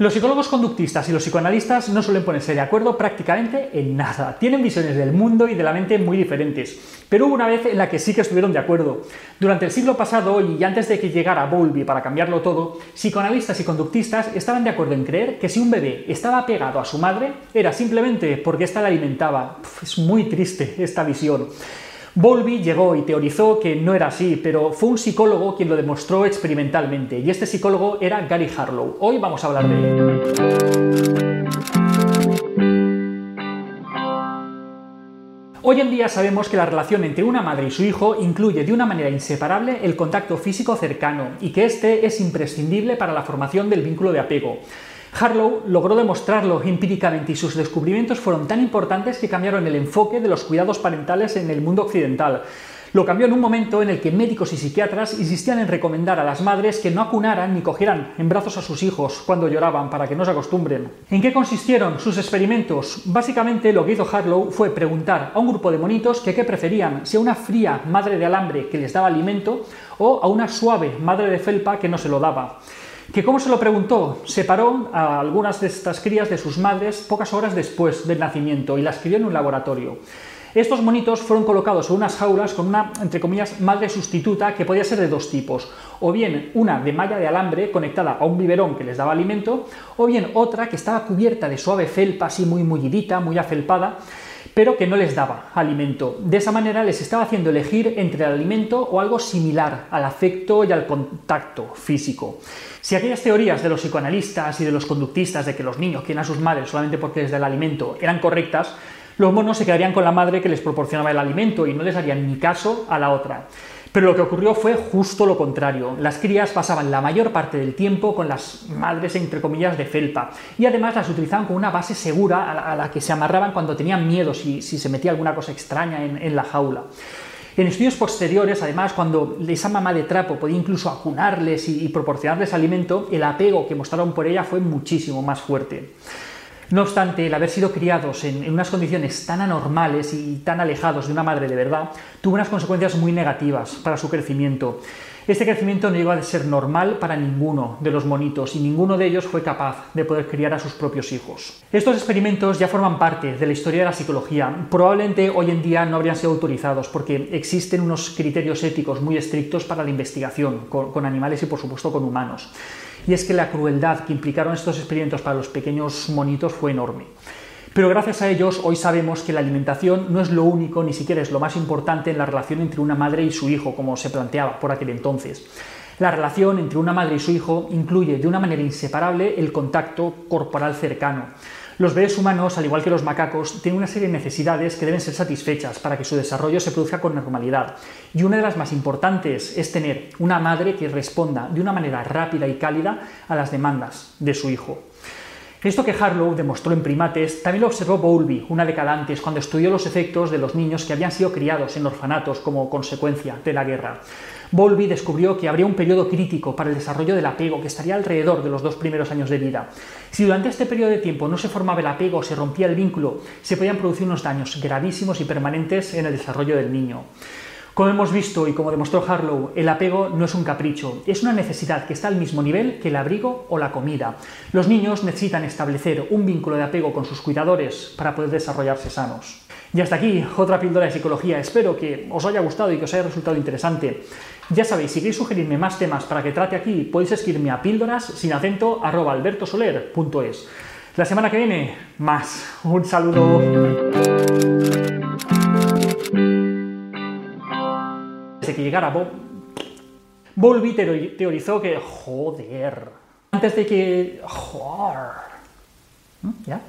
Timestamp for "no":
1.88-2.04, 23.76-23.94, 56.90-57.02, 60.16-60.24, 71.90-71.98, 94.86-94.96, 111.74-111.82, 136.70-136.82, 145.90-145.96, 155.84-155.96, 170.12-170.20, 211.26-211.36, 220.08-220.24